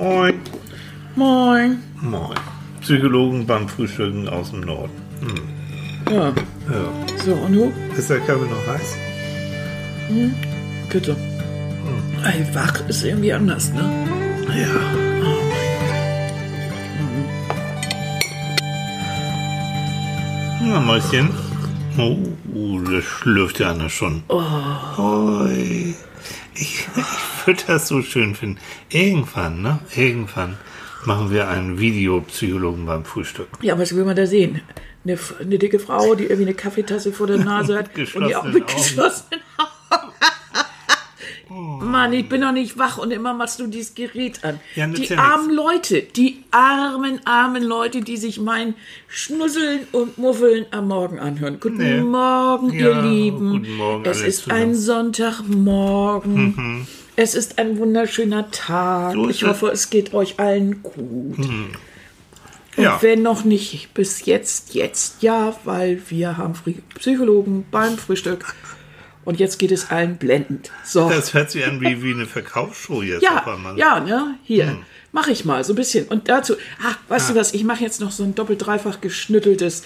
Moin. 0.00 0.40
Moin. 1.16 1.82
Moin. 2.00 2.38
Psychologen 2.82 3.44
beim 3.44 3.68
Frühstücken 3.68 4.28
aus 4.28 4.52
dem 4.52 4.60
Norden. 4.60 4.92
Hm. 5.20 6.14
Ja, 6.14 6.28
Ja. 6.72 7.16
so, 7.24 7.32
und 7.34 7.52
du? 7.52 7.72
Ist 7.96 8.08
der 8.08 8.20
Kaffee 8.20 8.46
noch 8.48 8.64
heiß? 8.68 8.94
Bitte. 10.88 11.16
Ey, 12.22 12.46
wach 12.54 12.80
ist 12.88 13.02
irgendwie 13.02 13.32
anders, 13.32 13.72
ne? 13.72 13.82
Ja. 14.56 14.68
Na, 20.62 20.80
Mäuschen. 20.80 21.30
Oh, 21.96 22.16
uh, 22.54 22.80
das 22.84 23.04
schlürft 23.04 23.58
ja 23.58 23.72
einer 23.72 23.90
schon. 23.90 24.22
Oi. 24.28 25.94
Ich, 26.54 26.86
ich 26.96 27.27
würde 27.48 27.62
das 27.66 27.88
so 27.88 28.02
schön 28.02 28.34
finden. 28.36 28.58
Irgendwann, 28.90 29.62
ne? 29.62 29.80
Irgendwann 29.96 30.56
machen 31.04 31.30
wir 31.32 31.48
einen 31.48 31.78
Videopsychologen 31.80 32.86
beim 32.86 33.04
Frühstück. 33.04 33.48
Ja, 33.62 33.76
was 33.78 33.94
will 33.96 34.04
man 34.04 34.14
da 34.16 34.26
sehen? 34.26 34.60
Eine, 35.04 35.18
eine 35.40 35.58
dicke 35.58 35.78
Frau, 35.78 36.14
die 36.14 36.24
irgendwie 36.24 36.42
eine 36.42 36.54
Kaffeetasse 36.54 37.12
vor 37.12 37.26
der 37.26 37.38
Nase 37.38 37.78
hat 37.78 37.90
und 38.14 38.28
die 38.28 38.36
auch 38.36 38.44
mit 38.44 38.64
Augen. 38.64 38.74
geschlossenen 38.76 39.40
Augen. 39.56 39.68
Mann, 41.80 42.12
ich 42.12 42.28
bin 42.28 42.42
noch 42.42 42.52
nicht 42.52 42.76
wach 42.76 42.98
und 42.98 43.10
immer 43.10 43.32
machst 43.32 43.58
du 43.58 43.66
dieses 43.68 43.94
Gerät 43.94 44.44
an. 44.44 44.60
Ja, 44.74 44.86
die 44.86 45.04
ja 45.04 45.16
nix. 45.16 45.18
armen 45.18 45.50
Leute, 45.54 46.02
die 46.02 46.44
armen, 46.50 47.20
armen 47.24 47.62
Leute, 47.62 48.02
die 48.02 48.18
sich 48.18 48.38
mein 48.38 48.74
Schnusseln 49.08 49.80
und 49.92 50.18
Muffeln 50.18 50.66
am 50.72 50.88
Morgen 50.88 51.18
anhören. 51.18 51.58
Guten 51.58 51.78
Nee. 51.78 52.02
Morgen, 52.02 52.70
Ja, 52.74 52.88
ihr 52.88 53.00
Lieben. 53.02 53.52
guten 53.52 53.76
Morgen 53.76 54.04
es 54.04 54.20
ist 54.20 54.42
zusammen. 54.44 54.60
ein 54.62 54.74
Sonntagmorgen. 54.74 56.86
Es 57.20 57.34
ist 57.34 57.58
ein 57.58 57.78
wunderschöner 57.78 58.48
Tag. 58.52 59.14
So 59.14 59.28
ich 59.28 59.42
hoffe, 59.42 59.70
es 59.72 59.90
geht 59.90 60.14
euch 60.14 60.38
allen 60.38 60.84
gut. 60.84 61.36
Und 61.36 61.72
Ja. 62.76 63.02
wenn 63.02 63.22
noch 63.22 63.42
nicht 63.42 63.92
bis 63.92 64.24
jetzt, 64.24 64.72
jetzt 64.74 65.20
ja, 65.20 65.56
weil 65.64 66.00
wir 66.10 66.36
haben 66.36 66.54
Psychologen 66.96 67.66
beim 67.72 67.98
Frühstück. 67.98 68.54
Und 69.24 69.40
jetzt 69.40 69.58
geht 69.58 69.72
es 69.72 69.90
allen 69.90 70.16
blendend. 70.16 70.70
So. 70.84 71.08
Das 71.08 71.34
hört 71.34 71.50
sich 71.50 71.64
an 71.66 71.80
wie, 71.80 72.04
wie 72.04 72.12
eine 72.14 72.26
Verkaufsshow 72.26 73.02
jetzt 73.02 73.24
ja, 73.24 73.40
auf 73.40 73.48
einmal. 73.48 73.76
ja, 73.76 73.98
ne? 73.98 74.36
Hier. 74.44 74.68
Hm. 74.68 74.78
Mache 75.10 75.32
ich 75.32 75.44
mal 75.44 75.64
so 75.64 75.72
ein 75.72 75.76
bisschen. 75.76 76.06
Und 76.06 76.28
dazu, 76.28 76.54
ach, 76.86 76.98
weißt 77.08 77.30
du 77.30 77.34
was, 77.34 77.52
ich 77.52 77.64
mache 77.64 77.82
jetzt 77.82 78.00
noch 78.00 78.12
so 78.12 78.22
ein 78.22 78.36
doppelt 78.36 78.64
dreifach 78.64 79.00
geschnütteltes 79.00 79.82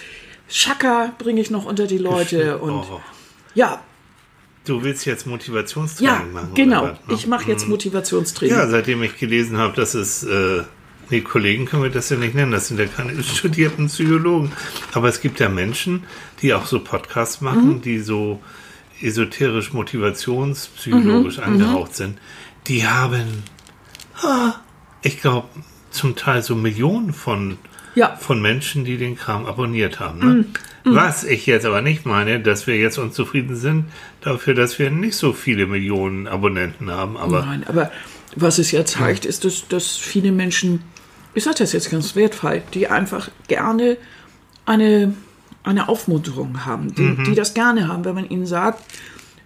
Schaka 0.47 1.13
bringe 1.17 1.41
ich 1.41 1.49
noch 1.49 1.65
unter 1.65 1.87
die 1.87 1.97
Leute. 1.97 2.59
Und 2.59 2.73
Oh. 2.73 3.01
ja, 3.55 3.81
Du 4.65 4.81
willst 4.83 5.05
jetzt 5.05 5.27
Motivationstraining 5.27 6.27
ja, 6.27 6.41
machen? 6.41 6.53
genau. 6.55 6.83
Oder 6.83 6.91
was, 7.01 7.07
ne? 7.07 7.13
Ich 7.15 7.27
mache 7.27 7.49
jetzt 7.49 7.67
Motivationstraining. 7.67 8.55
Ja, 8.55 8.67
seitdem 8.69 9.03
ich 9.03 9.17
gelesen 9.17 9.57
habe, 9.57 9.75
dass 9.75 9.93
es, 9.93 10.23
äh, 10.23 10.63
nee, 11.09 11.19
Kollegen 11.21 11.65
können 11.65 11.83
wir 11.83 11.89
das 11.89 12.09
ja 12.09 12.17
nicht 12.17 12.33
nennen, 12.33 12.51
das 12.53 12.67
sind 12.69 12.79
ja 12.79 12.85
keine 12.85 13.21
studierten 13.23 13.87
Psychologen. 13.87 14.51
Aber 14.93 15.09
es 15.09 15.19
gibt 15.19 15.39
ja 15.41 15.49
Menschen, 15.49 16.03
die 16.41 16.53
auch 16.53 16.65
so 16.65 16.79
Podcasts 16.79 17.41
machen, 17.41 17.75
Mhm. 17.77 17.81
die 17.81 17.99
so 17.99 18.41
esoterisch 19.01 19.73
motivationspsychologisch 19.73 21.37
Mhm, 21.37 21.43
angehaucht 21.43 21.95
sind. 21.95 22.17
Die 22.67 22.87
haben, 22.87 23.43
ah, 24.21 24.53
ich 25.01 25.19
glaube, 25.19 25.47
zum 25.91 26.15
Teil 26.15 26.41
so 26.41 26.55
Millionen 26.55 27.13
von, 27.13 27.57
Ja. 27.95 28.15
von 28.15 28.41
Menschen, 28.41 28.85
die 28.85 28.97
den 28.97 29.15
Kram 29.17 29.45
abonniert 29.45 29.99
haben. 29.99 30.19
Ne? 30.19 30.45
Was 30.85 31.23
ich 31.23 31.45
jetzt 31.45 31.65
aber 31.65 31.81
nicht 31.81 32.05
meine, 32.05 32.39
dass 32.41 32.67
wir 32.67 32.77
jetzt 32.77 32.97
unzufrieden 32.97 33.55
sind 33.55 33.85
dafür, 34.21 34.53
dass 34.53 34.77
wir 34.79 34.89
nicht 34.89 35.15
so 35.15 35.33
viele 35.33 35.65
Millionen 35.65 36.27
Abonnenten 36.27 36.91
haben. 36.91 37.15
Aber 37.17 37.45
Nein, 37.45 37.63
aber 37.67 37.91
was 38.35 38.59
es 38.59 38.71
ja 38.71 38.85
zeigt, 38.85 39.25
ist, 39.25 39.45
dass, 39.45 39.67
dass 39.67 39.95
viele 39.95 40.31
Menschen, 40.31 40.83
ich 41.33 41.43
sage 41.43 41.57
das 41.59 41.71
jetzt 41.71 41.89
ganz 41.89 42.15
wertfrei, 42.15 42.63
die 42.73 42.87
einfach 42.87 43.29
gerne 43.47 43.97
eine, 44.65 45.13
eine 45.63 45.87
Aufmunterung 45.87 46.65
haben, 46.65 46.93
die, 46.95 47.15
die 47.23 47.35
das 47.35 47.53
gerne 47.53 47.87
haben, 47.87 48.03
wenn 48.05 48.15
man 48.15 48.29
ihnen 48.29 48.45
sagt, 48.45 48.83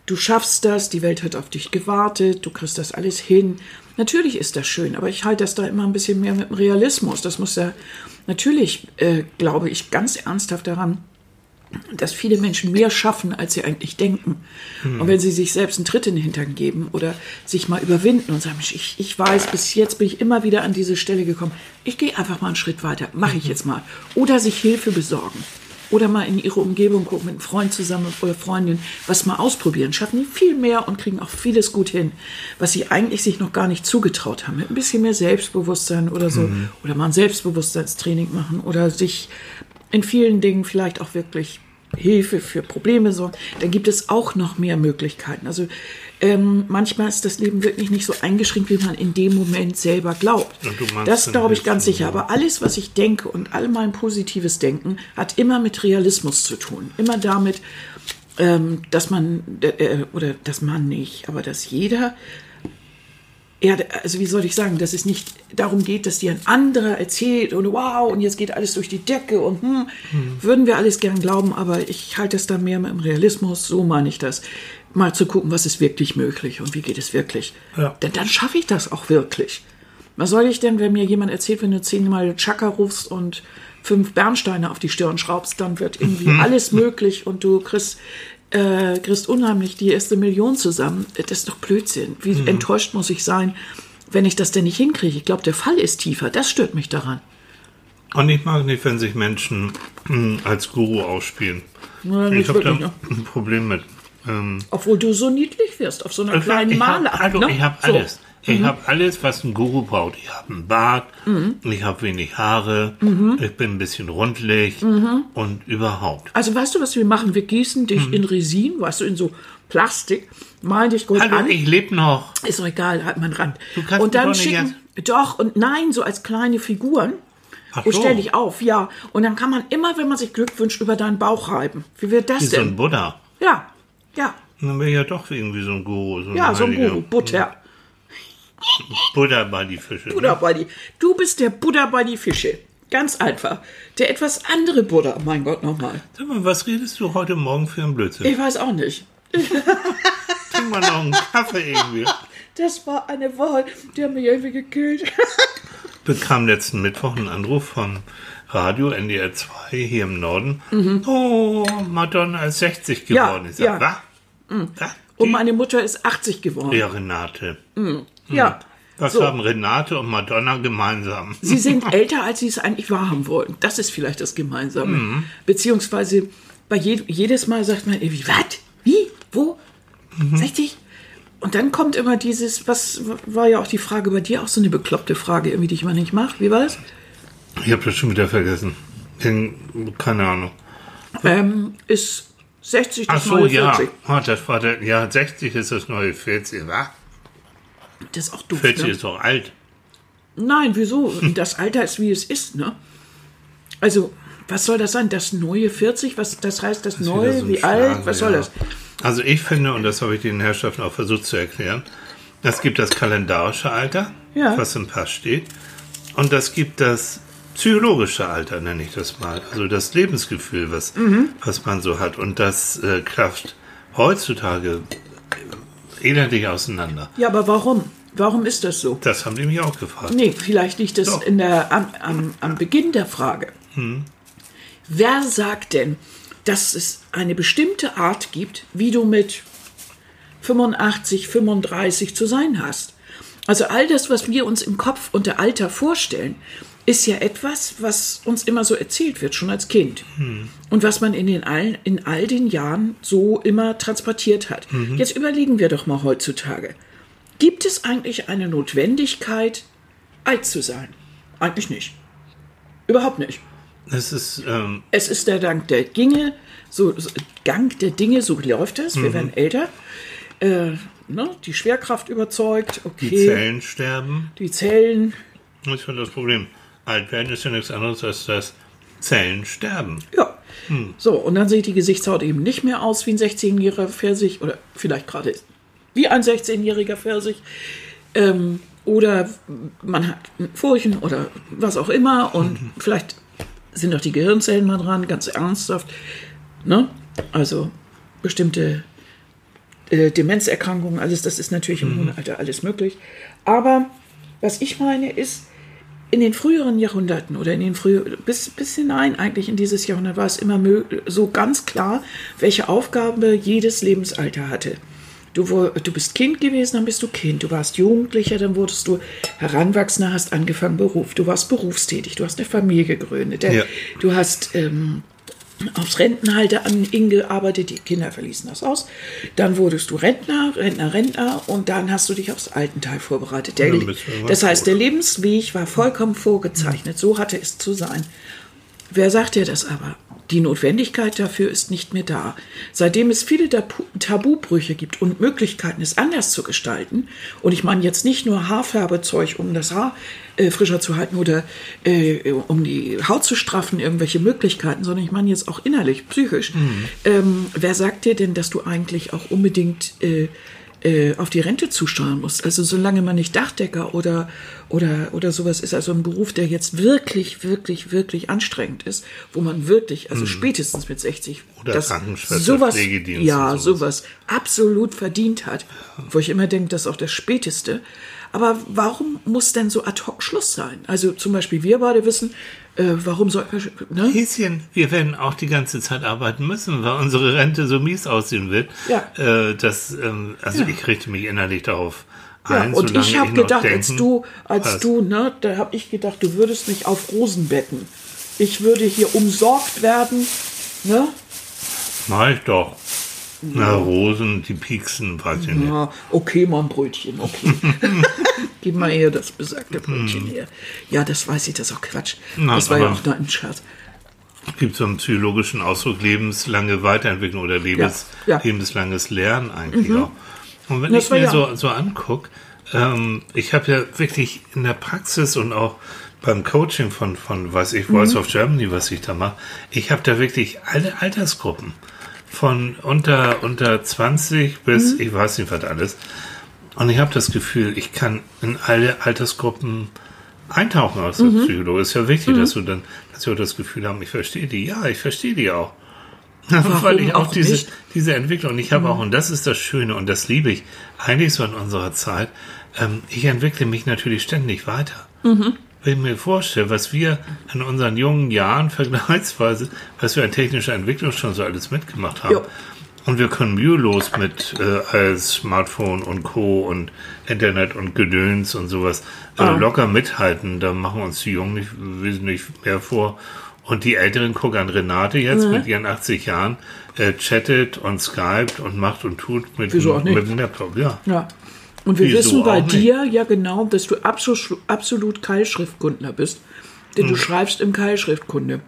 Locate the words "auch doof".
198.34-198.60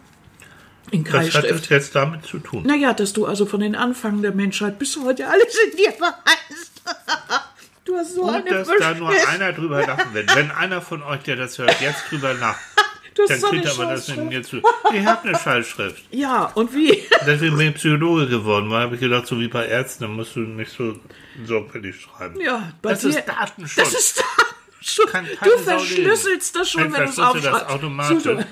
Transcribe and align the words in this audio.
In 0.92 1.04
Was 1.04 1.12
Hm. 1.12 1.14
hat 1.14 1.26
das 1.26 1.32
Keilschrift. 1.42 1.70
jetzt 1.70 1.94
damit 1.94 2.24
zu 2.24 2.38
tun? 2.38 2.64
Naja, 2.66 2.92
dass 2.94 3.12
du 3.12 3.26
also 3.26 3.46
von 3.46 3.60
den 3.60 3.74
Anfang 3.76 4.22
der 4.22 4.32
Menschheit 4.32 4.78
bis 4.78 4.96
heute 5.04 5.28
alles 5.28 5.56
in 5.70 5.76
dir 5.76 5.92
verheißt. 5.92 6.82
Du 7.86 7.96
hast 7.96 8.14
so 8.14 8.22
Gut, 8.22 8.34
eine 8.34 8.50
dass 8.50 8.68
da 8.78 8.94
nur 8.94 9.10
einer 9.10 9.52
drüber 9.52 9.80
lachen 9.84 10.12
wird. 10.14 10.36
Wenn 10.36 10.50
einer 10.52 10.80
von 10.80 11.02
euch, 11.02 11.20
der 11.22 11.34
das 11.36 11.58
hört, 11.58 11.80
jetzt 11.80 12.04
drüber 12.10 12.34
lacht, 12.34 12.60
Du 13.14 13.22
hast 13.22 13.30
dann 13.30 13.40
so 13.40 13.46
kriegt 13.48 13.66
aber 13.68 13.86
das 13.86 14.06
Scheißschrift. 14.06 14.28
mir 14.28 14.42
zu. 14.44 14.56
Ich 14.94 15.04
habe 15.04 15.28
eine 15.28 15.36
Schallschrift. 15.38 16.02
Ja, 16.12 16.44
und 16.54 16.72
wie? 16.72 17.02
Deswegen 17.26 17.56
bin 17.56 17.70
ich 17.70 17.74
Psychologe 17.76 18.28
geworden, 18.28 18.70
weil 18.70 18.82
habe 18.82 18.94
ich 18.94 19.00
gedacht, 19.00 19.26
so 19.26 19.40
wie 19.40 19.48
bei 19.48 19.66
Ärzten, 19.66 20.04
dann 20.04 20.12
musst 20.14 20.36
du 20.36 20.40
nicht 20.40 20.70
so 20.70 20.94
sorgfältig 21.46 21.96
schreiben. 22.00 22.40
Ja, 22.40 22.72
bei 22.82 22.90
das 22.90 23.00
dir, 23.00 23.08
ist 23.10 23.24
Datenschutz. 23.26 23.74
Das 23.76 23.92
ist 23.94 24.18
Datenschutz. 24.18 25.12
Kann 25.12 25.26
keine 25.38 25.50
Du 25.56 25.58
verschlüsselst 25.62 26.56
das 26.56 26.70
schon, 26.70 26.86
Ich 26.86 26.92
wenn 26.92 27.02
du 27.04 27.08
es 27.08 27.14
verschlüssel 27.14 27.50
das 27.50 27.62
aufschreibst. 27.62 27.74
automatisch. 27.74 28.46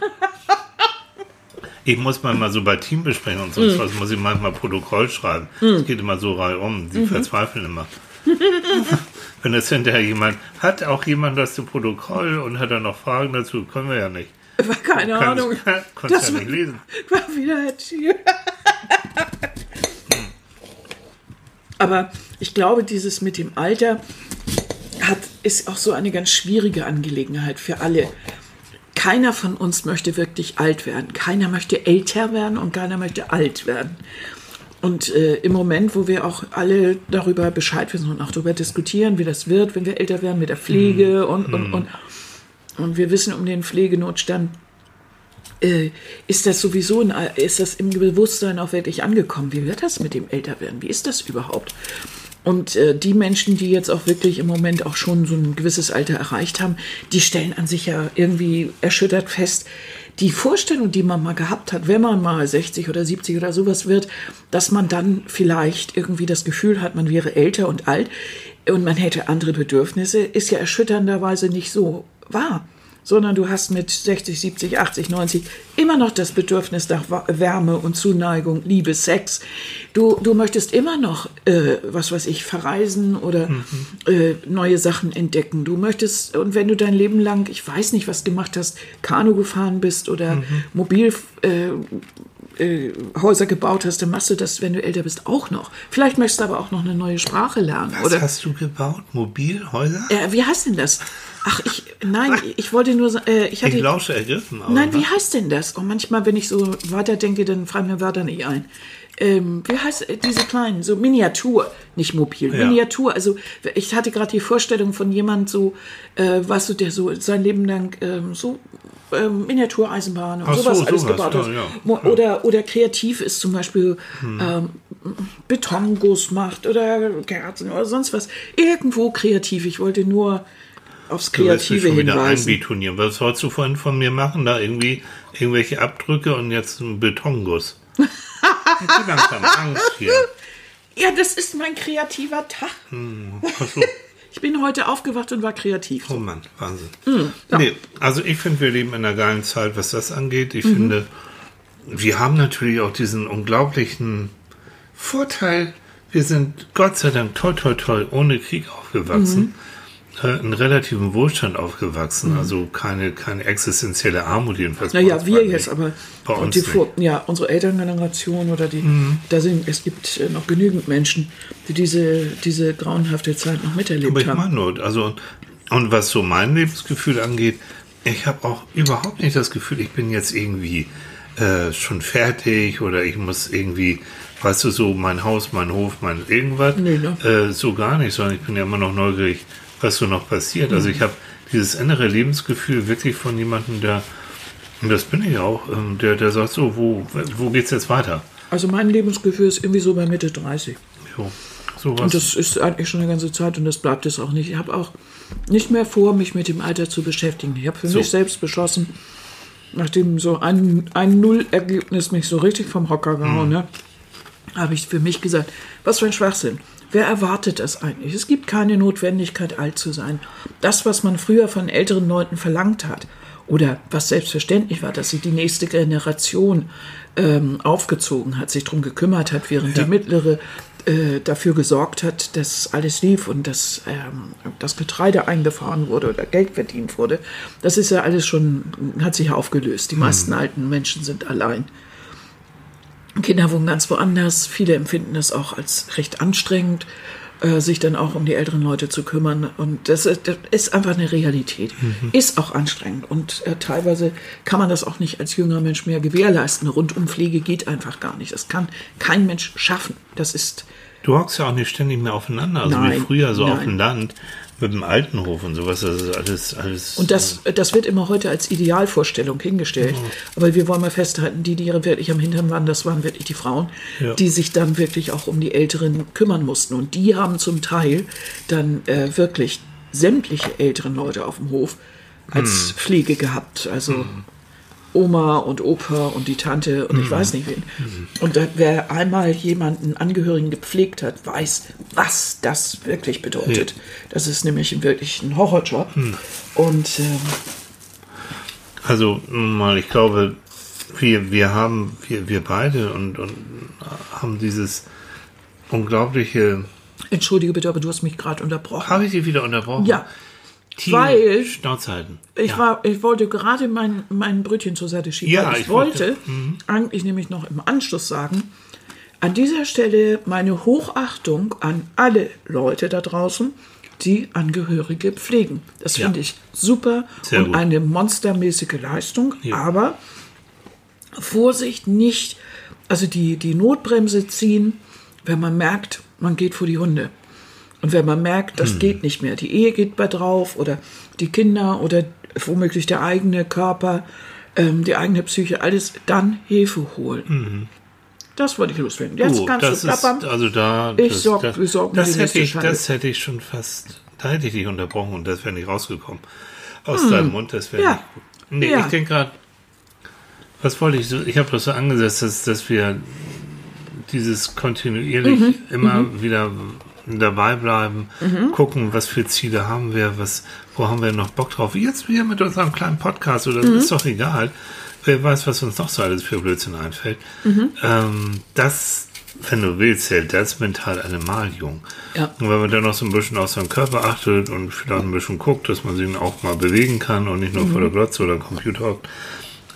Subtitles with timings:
[1.84, 3.70] Ich muss manchmal so bei Teambesprechungen und Mhm.
[3.70, 5.48] sonst was, muss ich manchmal Protokoll schreiben.
[5.60, 7.08] Es geht immer so reihum, die Mhm.
[7.08, 7.86] verzweifeln immer.
[9.42, 13.32] Wenn das hinterher jemand, hat auch jemand das zu Protokoll und hat er noch Fragen
[13.32, 14.28] dazu, können wir ja nicht.
[14.82, 15.56] Keine Ahnung.
[15.64, 16.80] Kannst, kannst Das ja war- nicht lesen.
[17.08, 17.78] war wieder Herr
[21.78, 24.00] Aber ich glaube, dieses mit dem Alter
[25.00, 28.08] hat, ist auch so eine ganz schwierige Angelegenheit für alle.
[28.94, 31.12] Keiner von uns möchte wirklich alt werden.
[31.12, 33.96] Keiner möchte älter werden und keiner möchte alt werden.
[34.80, 39.18] Und äh, im Moment, wo wir auch alle darüber Bescheid wissen und auch darüber diskutieren,
[39.18, 41.88] wie das wird, wenn wir älter werden mit der Pflege und, und, und,
[42.76, 44.50] und wir wissen um den Pflegenotstand,
[45.60, 45.90] äh,
[46.26, 49.52] ist das sowieso, in, ist das im Bewusstsein auch wirklich angekommen?
[49.52, 50.82] Wie wird das mit dem Älterwerden?
[50.82, 51.74] Wie ist das überhaupt?
[52.44, 55.90] Und äh, die Menschen, die jetzt auch wirklich im Moment auch schon so ein gewisses
[55.90, 56.76] Alter erreicht haben,
[57.12, 59.66] die stellen an sich ja irgendwie erschüttert fest,
[60.20, 63.86] die Vorstellung, die man mal gehabt hat, wenn man mal 60 oder 70 oder sowas
[63.86, 64.08] wird,
[64.50, 68.08] dass man dann vielleicht irgendwie das Gefühl hat, man wäre älter und alt
[68.68, 72.66] und man hätte andere Bedürfnisse, ist ja erschütternderweise nicht so wahr
[73.08, 75.44] sondern du hast mit 60, 70, 80, 90
[75.76, 79.40] immer noch das Bedürfnis nach Wärme und Zuneigung, Liebe, Sex.
[79.94, 83.48] Du, du möchtest immer noch, äh, was weiß ich, verreisen oder
[84.06, 85.64] äh, neue Sachen entdecken.
[85.64, 89.34] Du möchtest, und wenn du dein Leben lang, ich weiß nicht, was gemacht hast, Kanu
[89.34, 90.42] gefahren bist oder
[90.74, 91.70] mobil äh,
[92.58, 95.70] äh, Häuser gebaut hast, dann machst du das, wenn du älter bist, auch noch.
[95.90, 97.92] Vielleicht möchtest du aber auch noch eine neue Sprache lernen.
[98.00, 99.02] Was oder hast du gebaut?
[99.12, 100.04] Mobilhäuser?
[100.10, 101.00] äh, wie heißt denn das?
[101.44, 104.60] Ach, ich, nein, ich wollte nur, sa- äh, ich hatte, ich lausche ergriffen.
[104.70, 105.00] nein, was?
[105.00, 105.72] wie heißt denn das?
[105.72, 108.64] Und manchmal, wenn ich so weiterdenke, dann fallen mir Wörter nicht ein.
[109.20, 112.66] Ähm, wie heißt äh, diese kleinen, so Miniatur, nicht mobil, Ja.
[112.66, 113.12] Miniatur.
[113.14, 113.36] Also
[113.74, 115.74] ich hatte gerade die Vorstellung von jemand so,
[116.14, 118.58] äh, weißt du, der so sein Leben lang ähm, so
[119.12, 121.46] ähm, Miniatureisenbahn und Ach so, sowas alles sowas, gebaut ja, hat.
[121.54, 122.12] ja, klar.
[122.12, 124.68] Oder, oder kreativ ist zum Beispiel ähm,
[125.48, 128.28] Betonguss macht oder Kerzen oder sonst was.
[128.56, 129.66] Irgendwo kreativ.
[129.66, 130.44] Ich wollte nur
[131.08, 132.50] aufs Du Kreative schon wieder hinweisen.
[132.50, 132.98] einbetonieren.
[132.98, 134.44] Was wolltest du vorhin von mir machen?
[134.44, 135.02] Da irgendwie
[135.38, 137.80] irgendwelche Abdrücke und jetzt ein Betonguss.
[139.06, 140.12] Langsam Angst hier.
[141.00, 142.74] Ja, das ist mein kreativer Tag.
[142.90, 143.82] So.
[144.30, 146.10] Ich bin heute aufgewacht und war kreativ.
[146.10, 146.90] Oh Mann, Wahnsinn.
[147.04, 150.52] Hm, nee, also ich finde, wir leben in einer geilen Zeit, was das angeht.
[150.52, 150.58] Mhm.
[150.60, 151.06] Ich finde,
[151.86, 154.30] wir haben natürlich auch diesen unglaublichen
[154.94, 155.72] Vorteil.
[156.12, 159.40] Wir sind Gott sei Dank toll, toll, toll ohne Krieg aufgewachsen.
[159.40, 159.54] Mhm.
[160.22, 164.92] Äh, in relativem Wohlstand aufgewachsen, also keine, keine existenzielle Armut jedenfalls.
[164.92, 165.68] Naja, wir jetzt nicht.
[165.68, 165.92] aber.
[166.24, 166.60] Bei und uns die.
[166.60, 166.72] Mhm.
[166.72, 168.82] Vor, ja, unsere Elterngeneration oder die,
[169.28, 171.30] da sind, es gibt äh, noch genügend Menschen,
[171.68, 174.38] die diese, diese grauenhafte Zeit noch miterlebt Aber ich haben.
[174.38, 175.14] meine nur, also,
[175.70, 177.60] und was so mein Lebensgefühl angeht,
[178.04, 180.86] ich habe auch überhaupt nicht das Gefühl, ich bin jetzt irgendwie
[181.36, 184.00] äh, schon fertig oder ich muss irgendwie,
[184.42, 186.76] weißt du, so mein Haus, mein Hof, mein irgendwas.
[186.76, 187.16] Nee, ne?
[187.22, 189.44] äh, so gar nicht, sondern ich bin ja immer noch neugierig,
[189.80, 190.72] was so noch passiert.
[190.72, 191.12] Also ich habe
[191.52, 194.02] dieses innere Lebensgefühl wirklich von jemandem, der,
[194.82, 197.06] und das bin ich auch, ähm, der, der sagt so, wo,
[197.36, 198.22] wo geht's jetzt weiter?
[198.50, 200.76] Also mein Lebensgefühl ist irgendwie so bei Mitte 30.
[201.16, 201.30] Jo,
[201.76, 202.00] sowas.
[202.00, 204.50] Und das ist eigentlich schon eine ganze Zeit und das bleibt es auch nicht.
[204.50, 204.92] Ich habe auch
[205.48, 207.54] nicht mehr vor, mich mit dem Alter zu beschäftigen.
[207.60, 207.98] Ich habe für So.
[207.98, 208.88] mich selbst beschlossen,
[209.74, 213.68] nachdem so ein, ein Null-Ergebnis mich so richtig vom Hocker gehauen hat,
[214.58, 215.52] habe ich für mich gesagt,
[215.84, 216.58] was für ein Schwachsinn.
[216.90, 218.14] Wer erwartet das eigentlich?
[218.14, 220.20] Es gibt keine Notwendigkeit, alt zu sein.
[220.60, 223.06] Das, was man früher von älteren Leuten verlangt hat,
[223.48, 226.66] oder was selbstverständlich war, dass sie die nächste Generation
[227.16, 230.38] ähm, aufgezogen hat, sich darum gekümmert hat, während die mittlere
[230.84, 236.26] äh, dafür gesorgt hat, dass alles lief und dass ähm, das Getreide eingefahren wurde oder
[236.26, 237.18] Geld verdient wurde.
[237.62, 238.64] Das ist ja alles schon,
[239.00, 239.90] hat sich ja aufgelöst.
[239.90, 241.64] Die meisten alten Menschen sind allein.
[243.22, 244.46] Kinder wohnen ganz woanders.
[244.46, 246.86] Viele empfinden das auch als recht anstrengend,
[247.40, 249.50] äh, sich dann auch um die älteren Leute zu kümmern.
[249.56, 251.72] Und das ist, das ist einfach eine Realität.
[252.12, 253.10] Ist auch anstrengend.
[253.10, 254.12] Und äh, teilweise
[254.44, 256.68] kann man das auch nicht als jüngerer Mensch mehr gewährleisten.
[256.68, 258.32] Rundumpflege geht einfach gar nicht.
[258.32, 259.96] Das kann kein Mensch schaffen.
[260.14, 260.64] Das ist
[261.02, 263.68] Du hockst ja auch nicht ständig mehr aufeinander, also wie Nein, früher so auf nein.
[263.68, 264.14] dem Land
[264.60, 265.80] mit dem Altenhof und sowas.
[265.80, 266.98] Das ist alles, alles.
[266.98, 269.94] Und das, das wird immer heute als Idealvorstellung hingestellt.
[270.36, 273.34] Aber wir wollen mal festhalten, die, die wirklich am Hintern waren, das waren wirklich die
[273.34, 273.68] Frauen,
[274.00, 274.14] Ja.
[274.14, 276.74] die sich dann wirklich auch um die Älteren kümmern mussten.
[276.74, 278.04] Und die haben zum Teil
[278.48, 279.60] dann äh, wirklich
[279.92, 281.76] sämtliche älteren Leute auf dem Hof
[282.30, 283.68] als Pflege gehabt.
[283.72, 284.04] Also
[284.98, 287.62] Oma und Opa und die Tante und ich weiß nicht wen.
[288.20, 291.64] Und da, wer einmal jemanden Angehörigen gepflegt hat, weiß,
[291.94, 293.74] was das wirklich bedeutet.
[294.10, 295.88] Das ist nämlich wirklich ein Horrorjob.
[296.54, 297.20] Und ähm,
[298.86, 300.34] Also mal, ich glaube,
[300.98, 303.32] wir, wir haben, wir, wir beide und, und
[304.20, 304.84] haben dieses
[305.70, 306.64] unglaubliche.
[307.10, 308.88] entschuldige bitte, aber du hast mich gerade unterbrochen.
[308.88, 309.86] Habe ich sie wieder unterbrochen?
[309.86, 310.06] Ja,
[310.78, 312.18] Team weil- Schnauze halten.
[312.34, 312.58] Ich, ja.
[312.58, 315.34] war, ich wollte gerade mein, mein Brötchen zur Seite schieben.
[315.34, 316.16] Ja, ich, ich wollte- wollte
[316.66, 318.44] eigentlich nämlich noch im Anschluss sagen,
[319.20, 323.52] an dieser Stelle meine Hochachtung an alle Leute da draußen,
[324.02, 325.60] die Angehörige pflegen.
[325.80, 326.06] Das Ja.
[326.06, 327.56] finde ich super Sehr und gut.
[327.56, 329.34] eine monstermäßige Leistung.
[329.42, 329.56] Ja.
[329.56, 329.98] Aber
[331.18, 332.36] Vorsicht nicht,
[332.88, 334.74] also die, die Notbremse ziehen,
[335.24, 337.10] wenn man merkt, man geht vor die Hunde.
[337.80, 340.78] Und wenn man merkt, das geht nicht mehr, die Ehe geht bei drauf oder
[341.20, 342.04] die Kinder oder
[342.44, 344.04] womöglich der eigene Körper,
[344.56, 347.68] ähm, die eigene Psyche, alles, dann Hilfe holen.
[348.34, 349.16] Das wollte ich loswerden.
[349.18, 350.28] Jetzt Oh, kannst das du ist, plappern.
[350.28, 353.40] also da, Ich das, sorg- das, wir sorgen das, hätte ich, das hätte ich schon
[353.40, 356.20] fast, da hätte ich dich unterbrochen und das wäre nicht rausgekommen.
[356.84, 357.88] Aus deinem Mund, das wäre Hm.
[357.88, 357.92] Ja.
[357.94, 358.22] nicht gut.
[358.50, 358.80] Nee, Ja.
[358.80, 359.30] ich denke gerade,
[360.62, 363.00] was wollte ich so, ich habe das so angesetzt, dass, dass wir
[364.12, 365.54] dieses kontinuierlich Mhm.
[365.70, 366.50] immer wieder
[367.18, 368.52] dabei bleiben, Mhm.
[368.52, 370.44] gucken, was für Ziele haben wir, was,
[370.76, 371.74] wo haben wir noch Bock drauf.
[371.74, 373.78] Jetzt wieder mit unserem kleinen Podcast, oder Mhm.
[373.78, 374.50] ist doch egal.
[375.04, 377.18] Wer weiß, was uns noch so alles für Blödsinn einfällt.
[377.44, 377.70] Mhm.
[377.82, 379.08] Ähm, das,
[379.48, 381.80] wenn du willst, hält das mental Animalium.
[382.14, 382.34] Ja.
[382.40, 385.12] Und wenn man dann noch so ein bisschen auf seinen Körper achtet und vielleicht ein
[385.12, 388.24] bisschen guckt, dass man sich auch mal bewegen kann und nicht nur vor der Glotze
[388.24, 389.08] oder am Computer hockt,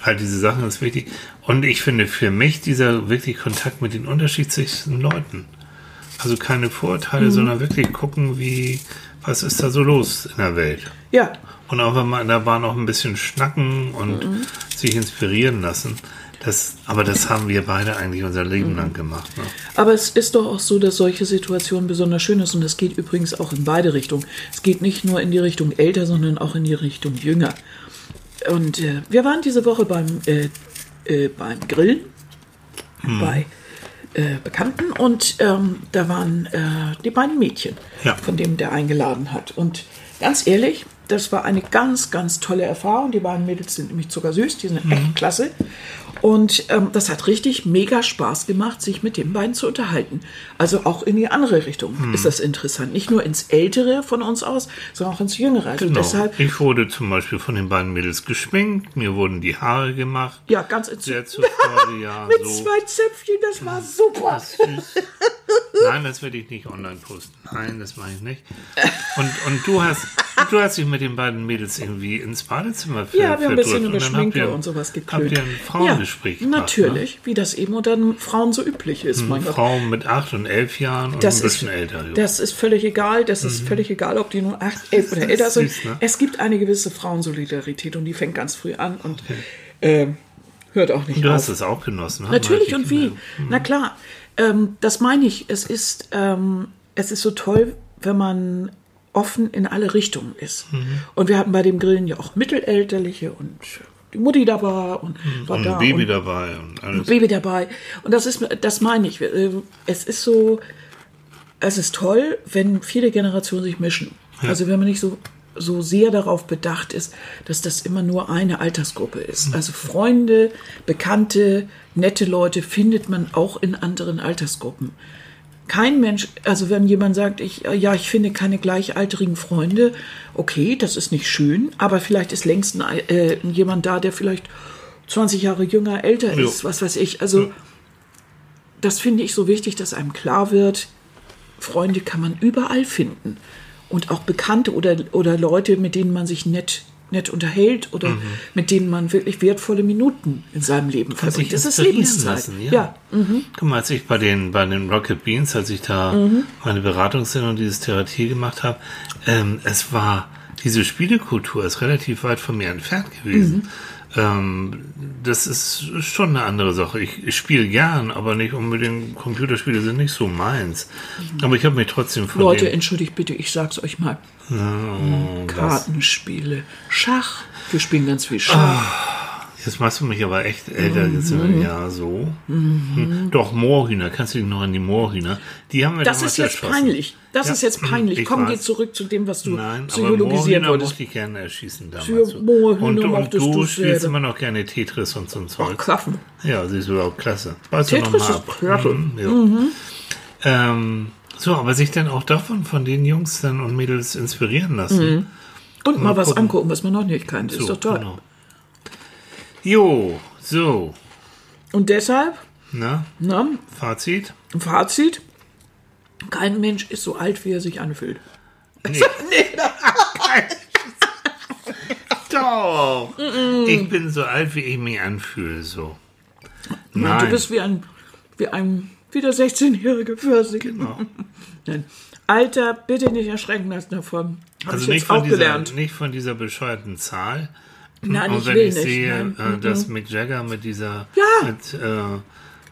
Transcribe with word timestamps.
all 0.02 0.16
diese 0.16 0.38
Sachen 0.38 0.66
ist 0.66 0.80
wichtig. 0.82 1.10
Und 1.42 1.64
ich 1.64 1.82
finde 1.82 2.08
für 2.08 2.30
mich 2.32 2.60
dieser 2.60 3.08
wirklich 3.08 3.38
Kontakt 3.38 3.80
mit 3.80 3.94
den 3.94 4.06
unterschiedlichsten 4.06 5.00
Leuten. 5.00 5.44
Also 6.22 6.36
keine 6.36 6.70
Vorurteile, 6.70 7.30
sondern 7.32 7.58
wirklich 7.58 7.92
gucken, 7.92 8.38
wie, 8.38 8.80
was 9.22 9.42
ist 9.42 9.62
da 9.62 9.70
so 9.70 9.82
los 9.82 10.26
in 10.26 10.36
der 10.36 10.54
Welt. 10.54 10.90
Ja, 11.10 11.32
Und 11.68 11.80
auch 11.80 11.96
wenn 11.96 12.06
man 12.06 12.22
in 12.22 12.28
der 12.28 12.40
Bahn 12.40 12.64
auch 12.64 12.76
ein 12.76 12.86
bisschen 12.86 13.16
schnacken 13.16 13.92
und 13.92 14.46
sich 14.76 14.94
inspirieren 14.94 15.62
lassen. 15.62 15.96
Das, 16.44 16.76
aber 16.86 17.04
das 17.04 17.28
haben 17.28 17.48
wir 17.48 17.66
beide 17.66 17.96
eigentlich 17.96 18.24
unser 18.24 18.44
Leben 18.44 18.76
lang 18.76 18.92
gemacht. 18.92 19.36
Ne? 19.36 19.44
Aber 19.76 19.92
es 19.92 20.10
ist 20.10 20.34
doch 20.34 20.46
auch 20.46 20.58
so, 20.58 20.78
dass 20.80 20.96
solche 20.96 21.24
Situationen 21.24 21.86
besonders 21.86 22.22
schön 22.22 22.40
ist 22.40 22.54
und 22.54 22.62
das 22.62 22.76
geht 22.76 22.98
übrigens 22.98 23.38
auch 23.38 23.52
in 23.52 23.64
beide 23.64 23.94
Richtungen. 23.94 24.26
Es 24.52 24.62
geht 24.62 24.82
nicht 24.82 25.04
nur 25.04 25.20
in 25.20 25.30
die 25.30 25.38
Richtung 25.38 25.72
älter, 25.72 26.04
sondern 26.04 26.38
auch 26.38 26.56
in 26.56 26.64
die 26.64 26.74
Richtung 26.74 27.14
jünger. 27.14 27.54
Und 28.50 28.80
äh, 28.80 29.02
wir 29.08 29.24
waren 29.24 29.40
diese 29.40 29.64
Woche 29.64 29.84
beim, 29.84 30.06
äh, 30.26 30.48
äh, 31.04 31.28
beim 31.28 31.60
Grillen 31.68 32.00
bei 33.20 33.46
äh, 34.14 34.36
Bekannten 34.42 34.92
und 34.92 35.36
ähm, 35.40 35.82
da 35.92 36.08
waren 36.08 36.46
äh, 36.46 36.96
die 37.04 37.10
beiden 37.10 37.38
Mädchen, 37.38 37.76
Ja. 38.04 38.14
von 38.16 38.36
dem 38.36 38.56
der 38.56 38.72
eingeladen 38.72 39.32
hat. 39.32 39.52
Und 39.56 39.84
ganz 40.20 40.46
ehrlich, 40.46 40.84
das 41.08 41.32
war 41.32 41.44
eine 41.44 41.60
ganz, 41.60 42.10
ganz 42.10 42.40
tolle 42.40 42.62
Erfahrung. 42.64 43.10
Die 43.12 43.20
beiden 43.20 43.44
Mädels 43.46 43.74
sind 43.74 43.88
nämlich 43.88 44.08
zuckersüß, 44.08 44.58
die 44.58 44.68
sind 44.68 44.90
echt 44.90 45.14
klasse. 45.14 45.50
Und 46.20 46.66
ähm, 46.68 46.90
das 46.92 47.08
hat 47.08 47.26
richtig 47.26 47.66
mega 47.66 48.02
Spaß 48.02 48.46
gemacht, 48.46 48.80
sich 48.80 49.02
mit 49.02 49.16
den 49.16 49.32
beiden 49.32 49.54
zu 49.54 49.66
unterhalten. 49.66 50.20
Also 50.56 50.82
auch 50.84 51.02
in 51.02 51.16
die 51.16 51.26
andere 51.28 51.66
Richtung 51.66 51.96
ist 52.14 52.24
das 52.24 52.38
interessant. 52.38 52.92
Nicht 52.92 53.10
nur 53.10 53.24
ins 53.24 53.44
Ältere 53.48 54.04
von 54.04 54.22
uns 54.22 54.44
aus, 54.44 54.68
sondern 54.92 55.16
auch 55.16 55.20
ins 55.20 55.36
Jüngere. 55.38 55.70
Also 55.70 55.86
Genau. 55.86 55.98
deshalb, 55.98 56.38
Ich 56.38 56.60
wurde 56.60 56.86
zum 56.86 57.10
Beispiel 57.10 57.40
von 57.40 57.56
den 57.56 57.68
beiden 57.68 57.92
Mädels 57.92 58.24
geschminkt, 58.24 58.94
mir 58.96 59.14
wurden 59.16 59.40
die 59.40 59.56
Haare 59.56 59.94
gemacht. 59.94 60.40
ja, 60.48 60.62
ganz 60.62 60.86
ins 60.88 61.04
Sehr 61.06 61.24
zur 61.26 61.44
Freude, 61.44 61.98
ja. 62.00 62.26
Mit 62.28 62.46
so. 62.46 62.62
zwei 62.62 62.78
Zöpfchen, 62.86 63.34
das 63.50 63.64
war 63.64 63.82
super. 63.82 64.38
Süß. 64.38 64.94
Nein, 65.84 66.04
das 66.04 66.22
werde 66.22 66.36
ich 66.38 66.48
nicht 66.50 66.66
online 66.66 66.96
posten. 66.96 67.34
Nein, 67.52 67.78
das 67.80 67.96
mache 67.96 68.10
ich 68.14 68.20
nicht. 68.22 68.42
Und, 69.16 69.30
und 69.46 69.66
du 69.66 69.82
hast 69.82 70.06
du 70.50 70.60
hast 70.60 70.78
dich 70.78 70.86
mit 70.86 71.00
den 71.00 71.16
beiden 71.16 71.44
Mädels 71.44 71.78
irgendwie 71.78 72.16
ins 72.16 72.42
Badezimmer 72.44 73.06
ver 73.06 73.18
Ja, 73.18 73.38
wir 73.40 73.46
haben 73.46 73.52
ein 73.52 73.56
bisschen 73.56 73.84
über 73.84 74.00
Schminke 74.00 74.38
ihr- 74.40 74.50
und 74.52 74.62
sowas 74.62 74.92
geklönt. 74.92 75.24
Habt 75.24 75.32
ihr 75.32 75.42
ein 75.42 75.60
Frauengespräch 75.64 76.40
ja, 76.40 76.46
gemacht, 76.46 76.60
Natürlich, 76.60 77.20
wie 77.24 77.34
das 77.34 77.54
eben 77.54 77.74
unter 77.74 77.96
den 77.96 78.16
Frauen 78.16 78.52
so 78.52 78.62
üblich 78.64 79.04
ist. 79.04 79.22
Ne? 79.28 79.40
Gott. 79.44 79.54
Frauen 79.54 79.90
mit 79.90 80.06
acht 80.06 80.32
und 80.34 80.46
elf 80.46 80.78
Jahren 80.80 81.14
und 81.14 81.24
Das 81.24 81.40
ein 81.42 81.46
ist, 81.46 81.52
bisschen 81.54 81.68
älter. 81.68 82.06
jo. 82.06 82.14
das 82.14 82.40
ist 82.40 82.52
völlig 82.52 82.84
egal. 82.84 83.24
Das 83.24 83.44
ist 83.44 83.66
völlig 83.66 83.90
egal, 83.90 84.18
ob 84.18 84.30
die 84.30 84.42
nur 84.42 84.62
acht, 84.62 84.80
elf 84.92 85.12
oder 85.12 85.28
älter 85.28 85.50
sind. 85.50 85.68
süß, 85.70 85.84
ne? 85.84 85.96
Es 86.00 86.18
gibt 86.18 86.40
eine 86.40 86.58
gewisse 86.58 86.90
Frauensolidarität 86.90 87.96
und 87.96 88.04
die 88.04 88.14
fängt 88.14 88.34
ganz 88.34 88.54
früh 88.54 88.74
an 88.74 88.96
und 89.02 89.22
ähm, 89.82 90.16
hört 90.72 90.90
auch 90.92 91.06
nicht 91.06 91.22
du 91.24 91.28
auf. 91.28 91.34
hast 91.34 91.48
es 91.48 91.60
auch 91.62 91.84
genossen. 91.84 92.24
ne? 92.26 92.30
Natürlich 92.32 92.74
und 92.74 92.88
wie. 92.90 93.08
Kinder- 93.08 93.16
Na 93.50 93.60
klar, 93.60 93.96
ähm, 94.36 94.76
das 94.80 95.00
meine 95.00 95.26
ich. 95.26 95.46
Es 95.48 95.64
ist, 95.64 96.08
ähm, 96.12 96.68
es 96.94 97.12
ist 97.12 97.22
so 97.22 97.30
toll, 97.30 97.74
wenn 98.00 98.16
man 98.16 98.70
offen 99.12 99.50
in 99.50 99.66
alle 99.66 99.92
Richtungen 99.94 100.34
ist. 100.38 100.72
Mhm. 100.72 101.00
Und 101.14 101.28
wir 101.28 101.38
hatten 101.38 101.52
bei 101.52 101.62
dem 101.62 101.78
Grillen 101.78 102.06
ja 102.06 102.18
auch 102.18 102.34
Mittelälterliche 102.34 103.32
und 103.32 103.58
die 104.14 104.18
Mutti 104.18 104.44
dabei 104.44 104.94
und 104.94 105.16
war 105.48 105.56
Und 105.56 105.64
da 105.64 105.72
ein 105.74 105.78
Baby 105.78 106.02
und 106.02 106.08
dabei 106.08 106.56
und 106.58 106.84
alles. 106.84 107.06
Baby 107.06 107.28
dabei. 107.28 107.68
Und 108.02 108.12
das 108.12 108.26
ist, 108.26 108.46
das 108.60 108.80
meine 108.80 109.08
ich. 109.08 109.20
Äh, 109.20 109.50
Es 109.86 110.04
ist 110.04 110.22
so, 110.22 110.60
es 111.60 111.78
ist 111.78 111.94
toll, 111.94 112.38
wenn 112.46 112.82
viele 112.82 113.10
Generationen 113.10 113.64
sich 113.64 113.78
mischen. 113.80 114.12
Also 114.40 114.66
wenn 114.66 114.78
man 114.80 114.88
nicht 114.88 114.98
so, 114.98 115.18
so 115.54 115.82
sehr 115.82 116.10
darauf 116.10 116.46
bedacht 116.46 116.92
ist, 116.92 117.14
dass 117.44 117.60
das 117.60 117.80
immer 117.82 118.02
nur 118.02 118.30
eine 118.30 118.60
Altersgruppe 118.60 119.20
ist. 119.20 119.54
Also 119.54 119.72
Freunde, 119.72 120.50
Bekannte, 120.86 121.68
nette 121.94 122.24
Leute 122.24 122.62
findet 122.62 123.08
man 123.08 123.28
auch 123.32 123.62
in 123.62 123.74
anderen 123.74 124.20
Altersgruppen. 124.20 124.90
Kein 125.68 126.00
Mensch, 126.00 126.28
also 126.44 126.70
wenn 126.70 126.86
jemand 126.86 127.14
sagt, 127.14 127.40
ich, 127.40 127.62
ja, 127.62 127.94
ich 127.94 128.08
finde 128.10 128.32
keine 128.32 128.58
gleichaltrigen 128.58 129.36
Freunde, 129.36 129.92
okay, 130.34 130.76
das 130.76 130.96
ist 130.96 131.12
nicht 131.12 131.28
schön, 131.28 131.70
aber 131.78 132.00
vielleicht 132.00 132.32
ist 132.32 132.44
längst 132.44 132.80
ein, 132.80 133.08
äh, 133.08 133.38
jemand 133.42 133.86
da, 133.86 134.00
der 134.00 134.12
vielleicht 134.12 134.44
20 135.08 135.42
Jahre 135.42 135.64
jünger, 135.64 136.04
älter 136.04 136.32
ist, 136.32 136.64
was 136.64 136.82
weiß 136.82 136.96
ich. 136.96 137.20
Also 137.20 137.52
das 138.80 139.00
finde 139.00 139.22
ich 139.22 139.34
so 139.34 139.46
wichtig, 139.46 139.76
dass 139.76 139.94
einem 139.94 140.12
klar 140.12 140.50
wird, 140.50 140.88
Freunde 141.58 142.00
kann 142.00 142.20
man 142.20 142.36
überall 142.40 142.84
finden. 142.84 143.36
Und 143.92 144.10
auch 144.10 144.20
Bekannte 144.20 144.74
oder, 144.74 144.96
oder 145.12 145.38
Leute, 145.38 145.76
mit 145.76 145.94
denen 145.94 146.12
man 146.12 146.26
sich 146.26 146.46
nett 146.46 146.82
nett 147.12 147.28
unterhält 147.28 147.88
oder 147.92 148.16
mit 148.54 148.70
denen 148.70 148.88
man 148.88 149.12
wirklich 149.12 149.42
wertvolle 149.42 149.82
Minuten 149.82 150.44
in 150.54 150.62
seinem 150.62 150.88
Leben 150.88 151.12
verbringt. 151.14 151.50
sich 151.50 151.62
Das 151.62 151.66
ist 151.66 151.76
Lebenszeit. 151.76 152.36
lassen, 152.36 152.54
ja. 152.62 152.72
ja. 152.72 152.94
Guck 153.58 153.68
mal, 153.68 153.76
als 153.76 153.90
ich 153.90 154.06
bei 154.06 154.16
den, 154.16 154.50
bei 154.52 154.64
den 154.64 154.88
Rocket 154.90 155.22
Beans, 155.22 155.54
als 155.54 155.68
ich 155.68 155.82
da 155.82 156.14
Mhm. 156.14 156.44
meine 156.64 156.80
Beratungssendung, 156.80 157.54
dieses 157.56 157.80
Therapie 157.80 158.28
gemacht 158.28 158.62
habe, 158.62 158.78
ähm, 159.26 159.60
es 159.64 159.92
war, 159.92 160.30
diese 160.64 160.84
Spielekultur 160.86 161.66
ist 161.66 161.82
relativ 161.82 162.24
weit 162.24 162.40
von 162.40 162.56
mir 162.56 162.70
entfernt 162.70 163.08
gewesen. 163.22 163.68
Mhm. 164.14 164.20
Ähm, 164.22 164.80
das 165.22 165.46
ist 165.46 165.84
schon 166.00 166.30
eine 166.30 166.44
andere 166.44 166.72
Sache. 166.74 167.00
Ich, 167.00 167.24
ich 167.26 167.36
spiele 167.36 167.68
gern, 167.68 168.10
aber 168.10 168.34
nicht 168.34 168.52
unbedingt, 168.54 169.14
Computerspiele 169.14 169.80
sind 169.80 169.96
nicht 169.96 170.12
so 170.12 170.26
meins. 170.26 170.88
Aber 171.42 171.54
ich 171.56 171.64
habe 171.64 171.76
mich 171.76 171.86
trotzdem 171.86 172.28
von 172.28 172.40
Mhm. 172.42 172.46
Leute, 172.48 172.72
entschuldigt 172.72 173.14
bitte, 173.14 173.34
ich 173.34 173.52
sag's 173.52 173.82
euch 173.82 173.98
mal. 173.98 174.18
Oh? 174.50 175.46
Kartenspiele, 175.46 176.64
Schach. 176.88 177.42
Wir 177.70 177.80
spielen 177.80 178.06
ganz 178.06 178.26
viel 178.26 178.40
Schach. 178.40 179.08
Jetzt 179.64 179.78
machst 179.78 180.00
du 180.00 180.06
mich 180.06 180.24
aber 180.24 180.44
echt 180.44 180.68
älter. 180.68 181.06
Jetzt 181.06 181.30
Mhm. 181.30 181.54
wir 181.54 181.62
ja 181.62 181.88
so. 181.88 182.26
Hm. 182.48 183.28
Doch, 183.30 183.52
Moorhühner. 183.52 184.10
Kannst 184.10 184.34
du 184.34 184.38
dich 184.38 184.46
noch 184.46 184.62
an 184.62 184.72
die 184.72 184.78
Moorhühner? 184.80 185.38
Die 185.70 185.86
haben 185.86 185.98
wir 185.98 186.04
Das 186.04 186.22
ist 186.22 186.36
jetzt 186.36 186.54
erschossen. 186.62 186.72
peinlich. 186.72 187.16
Das 187.32 187.46
Ja, 187.46 187.52
ist 187.52 187.62
jetzt 187.62 187.80
peinlich. 187.80 188.18
ich 188.20 188.24
Komm, 188.24 188.46
geh 188.46 188.58
zurück 188.58 188.94
zu 188.94 189.04
dem, 189.04 189.26
was 189.26 189.42
du 189.44 189.50
Nein, 189.50 189.86
aber 189.94 190.16
Moorhühner 190.16 190.68
wolltest. 190.68 190.90
mochte 190.92 191.02
ich 191.04 191.10
gerne 191.12 191.38
erschießen 191.38 191.90
damals. 191.90 192.06
Für. 192.32 192.40
Moorhühner 192.40 192.86
und, 192.86 193.04
und 193.04 193.34
du 193.34 193.52
du 193.52 193.66
spielst 193.66 194.04
immer 194.04 194.20
noch 194.20 194.36
gerne 194.36 194.64
Tetris 194.64 195.14
und 195.16 195.30
so 195.30 195.38
ein 195.40 195.48
Zeug. 195.48 195.78
Klaffen. 195.78 196.18
Ja, 196.42 196.66
siehst 196.66 196.88
du 196.88 197.00
auch 197.00 197.16
klasse. 197.16 197.54
Weißt 197.70 197.90
Tetris 197.90 198.28
mal 198.28 198.34
ist 198.34 198.46
klasse. 198.48 198.88
Mhm, 198.88 199.12
ja. 199.16 200.70
Ähm, 200.72 201.06
so, 201.38 201.54
aber 201.54 201.74
sich 201.74 201.90
dann 201.90 202.08
auch 202.08 202.22
davon, 202.24 202.64
von 202.64 202.84
den 202.84 203.04
Jungs 203.04 203.40
dann 203.40 203.60
und 203.60 203.76
Mädels 203.76 204.14
inspirieren 204.16 204.76
lassen. 204.76 205.26
Und 205.84 206.02
mal 206.02 206.16
was 206.16 206.28
gucken. 206.28 206.42
angucken, 206.44 206.70
was 206.70 206.82
man 206.82 206.92
noch 206.92 207.04
nicht 207.04 207.26
kennt. 207.28 207.50
So, 207.52 207.60
ist 207.60 207.68
doch 207.70 207.76
toll. 207.80 207.98
genau. 207.98 208.18
Jo, 209.64 210.18
so. 210.40 210.94
Und 211.72 211.88
deshalb, 211.88 212.34
Na, 212.72 213.04
na, 213.18 213.46
Fazit? 213.78 214.32
Fazit, 214.58 215.22
kein 216.30 216.60
Mensch 216.60 216.90
ist 216.90 217.02
so 217.04 217.16
alt, 217.16 217.44
wie 217.44 217.52
er 217.52 217.60
sich 217.60 217.80
anfühlt. 217.80 218.18
Nee. 218.88 219.00
Doch. 222.30 223.12
Ich 223.66 223.88
bin 223.88 224.10
so 224.10 224.24
alt, 224.24 224.54
wie 224.54 224.60
ich 224.60 224.78
mich 224.78 225.00
anfühle, 225.00 225.62
so. 225.62 225.96
Nein. 226.94 227.24
Du 227.26 227.30
bist 227.30 227.50
wie 227.50 227.60
ein, 227.60 227.82
wie 228.38 228.48
ein, 228.48 228.90
wie 229.10 229.20
der 229.20 229.32
16-jährige 229.34 230.16
Pfirsich. 230.16 230.62
Genau. 230.62 230.98
Nein. 231.66 231.84
Alter, 232.26 232.72
bitte 232.74 233.10
nicht 233.12 233.28
erschrecken 233.28 233.68
lassen 233.70 233.90
davon. 233.96 234.38
Habe 234.64 234.72
Also 234.74 234.84
ich 234.84 234.88
nicht 234.90 235.06
von, 235.06 235.22
dieser, 235.24 235.36
gelernt. 235.36 235.74
nicht 235.74 235.92
von 235.92 236.12
dieser 236.12 236.34
bescheuerten 236.34 236.96
Zahl. 236.96 237.48
Nein, 238.04 238.30
Und 238.32 238.38
ich 238.38 238.46
wenn 238.46 238.54
will 238.56 238.62
ich 238.62 238.74
nicht. 238.74 238.82
sehe, 238.84 239.32
Nein. 239.38 239.54
äh, 239.54 239.60
dass 239.60 239.86
Mick 239.88 240.10
Jagger 240.10 240.42
mit 240.42 240.64
dieser, 240.64 241.06
Ja. 241.14 241.46
mit, 241.46 241.74
äh, 241.80 242.18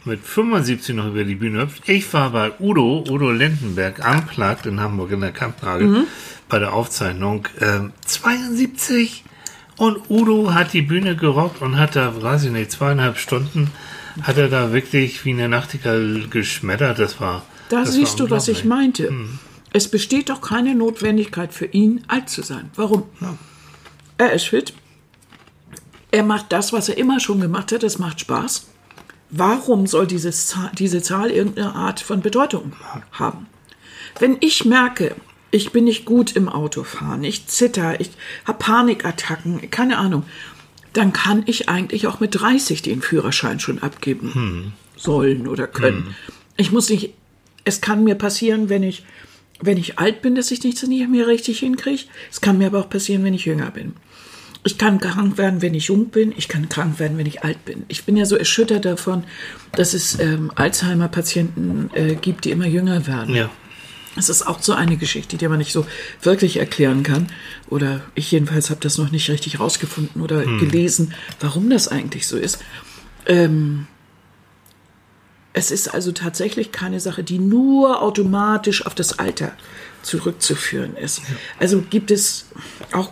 mit 0.08 0.24
75 0.26 0.94
noch 0.96 1.06
über 1.08 1.24
die 1.24 1.34
Bühne 1.36 1.62
hüpft. 1.62 1.88
Ich 1.88 2.12
war 2.12 2.30
bei 2.30 2.52
Udo, 2.58 3.04
Udo 3.08 3.30
Lindenberg, 3.30 4.00
unplugged 4.04 4.66
in 4.66 4.80
Hamburg 4.80 5.12
in 5.12 5.20
der 5.20 5.30
Kampnagel, 5.32 5.86
Mhm. 5.86 6.04
bei 6.48 6.58
der 6.58 6.72
Aufzeichnung, 6.72 7.46
ähm, 7.60 7.92
72 8.06 9.24
und 9.76 9.98
Udo 10.10 10.52
hat 10.52 10.72
die 10.72 10.82
Bühne 10.82 11.14
gerockt 11.16 11.62
und 11.62 11.78
hat 11.78 11.94
da, 11.96 12.20
weiß 12.20 12.44
ich 12.44 12.50
nicht, 12.50 12.70
zweieinhalb 12.72 13.16
Stunden 13.18 13.70
hat 14.22 14.36
er 14.36 14.48
da 14.48 14.72
wirklich 14.72 15.24
wie 15.24 15.30
eine 15.32 15.48
Nachtigall 15.48 16.26
geschmettert. 16.28 16.98
Das 16.98 17.20
war. 17.20 17.42
Da 17.68 17.84
das 17.84 17.92
siehst 17.94 18.18
war 18.18 18.26
du, 18.26 18.34
was 18.34 18.48
ich 18.48 18.64
meinte. 18.64 19.12
Es 19.72 19.86
besteht 19.88 20.28
doch 20.30 20.40
keine 20.40 20.74
Notwendigkeit 20.74 21.54
für 21.54 21.66
ihn, 21.66 22.02
alt 22.08 22.28
zu 22.28 22.42
sein. 22.42 22.70
Warum? 22.74 23.04
Er 24.18 24.32
ist 24.32 24.48
fit. 24.48 24.74
Er 26.10 26.24
macht 26.24 26.46
das, 26.50 26.72
was 26.72 26.88
er 26.88 26.98
immer 26.98 27.20
schon 27.20 27.40
gemacht 27.40 27.72
hat. 27.72 27.82
Es 27.82 27.98
macht 27.98 28.20
Spaß. 28.20 28.66
Warum 29.30 29.86
soll 29.86 30.06
dieses 30.06 30.56
diese 30.76 31.02
Zahl 31.02 31.30
irgendeine 31.30 31.74
Art 31.74 32.00
von 32.00 32.20
Bedeutung 32.20 32.72
haben? 33.12 33.46
Wenn 34.18 34.36
ich 34.40 34.64
merke, 34.64 35.14
ich 35.52 35.70
bin 35.70 35.84
nicht 35.84 36.04
gut 36.04 36.34
im 36.34 36.48
Autofahren, 36.48 37.22
ich 37.22 37.46
zitter, 37.46 38.00
ich 38.00 38.10
habe 38.44 38.58
Panikattacken, 38.58 39.70
keine 39.70 39.98
Ahnung, 39.98 40.24
dann 40.92 41.12
kann 41.12 41.44
ich 41.46 41.68
eigentlich 41.68 42.08
auch 42.08 42.18
mit 42.18 42.40
30 42.40 42.82
den 42.82 43.02
Führerschein 43.02 43.60
schon 43.60 43.80
abgeben 43.80 44.72
sollen 44.96 45.46
oder 45.46 45.68
können. 45.68 46.16
Ich 46.56 46.72
muss 46.72 46.90
nicht, 46.90 47.14
es 47.64 47.80
kann 47.80 48.02
mir 48.02 48.16
passieren, 48.16 48.68
wenn 48.68 48.82
ich, 48.82 49.04
wenn 49.60 49.76
ich 49.76 49.98
alt 49.98 50.22
bin, 50.22 50.34
dass 50.34 50.50
ich 50.50 50.64
nichts 50.64 50.82
nicht 50.82 51.08
mehr 51.08 51.28
richtig 51.28 51.60
hinkriege. 51.60 52.04
Es 52.30 52.40
kann 52.40 52.58
mir 52.58 52.66
aber 52.66 52.80
auch 52.80 52.90
passieren, 52.90 53.22
wenn 53.22 53.34
ich 53.34 53.44
jünger 53.44 53.70
bin. 53.70 53.94
Ich 54.62 54.76
kann 54.76 55.00
krank 55.00 55.38
werden, 55.38 55.62
wenn 55.62 55.74
ich 55.74 55.86
jung 55.86 56.10
bin. 56.10 56.34
Ich 56.36 56.48
kann 56.48 56.68
krank 56.68 56.98
werden, 56.98 57.16
wenn 57.16 57.26
ich 57.26 57.42
alt 57.42 57.64
bin. 57.64 57.84
Ich 57.88 58.04
bin 58.04 58.16
ja 58.16 58.26
so 58.26 58.36
erschüttert 58.36 58.84
davon, 58.84 59.24
dass 59.72 59.94
es 59.94 60.18
ähm, 60.20 60.52
Alzheimer-Patienten 60.54 61.90
äh, 61.94 62.14
gibt, 62.14 62.44
die 62.44 62.50
immer 62.50 62.66
jünger 62.66 63.06
werden. 63.06 63.34
Ja. 63.34 63.50
Es 64.16 64.28
ist 64.28 64.46
auch 64.46 64.60
so 64.60 64.74
eine 64.74 64.96
Geschichte, 64.96 65.36
die 65.36 65.48
man 65.48 65.58
nicht 65.58 65.72
so 65.72 65.86
wirklich 66.20 66.58
erklären 66.58 67.02
kann. 67.02 67.28
Oder 67.68 68.02
ich 68.14 68.30
jedenfalls 68.30 68.68
habe 68.68 68.80
das 68.80 68.98
noch 68.98 69.10
nicht 69.10 69.30
richtig 69.30 69.60
rausgefunden 69.60 70.20
oder 70.20 70.44
gelesen, 70.44 71.14
warum 71.38 71.70
das 71.70 71.88
eigentlich 71.88 72.26
so 72.26 72.36
ist. 72.36 72.58
Ähm, 73.26 73.86
es 75.52 75.70
ist 75.70 75.88
also 75.88 76.12
tatsächlich 76.12 76.70
keine 76.72 77.00
Sache, 77.00 77.24
die 77.24 77.38
nur 77.38 78.02
automatisch 78.02 78.84
auf 78.86 78.94
das 78.94 79.18
Alter 79.18 79.52
zurückzuführen 80.02 80.96
ist. 80.96 81.22
Also 81.58 81.82
gibt 81.82 82.10
es 82.10 82.46
auch 82.92 83.10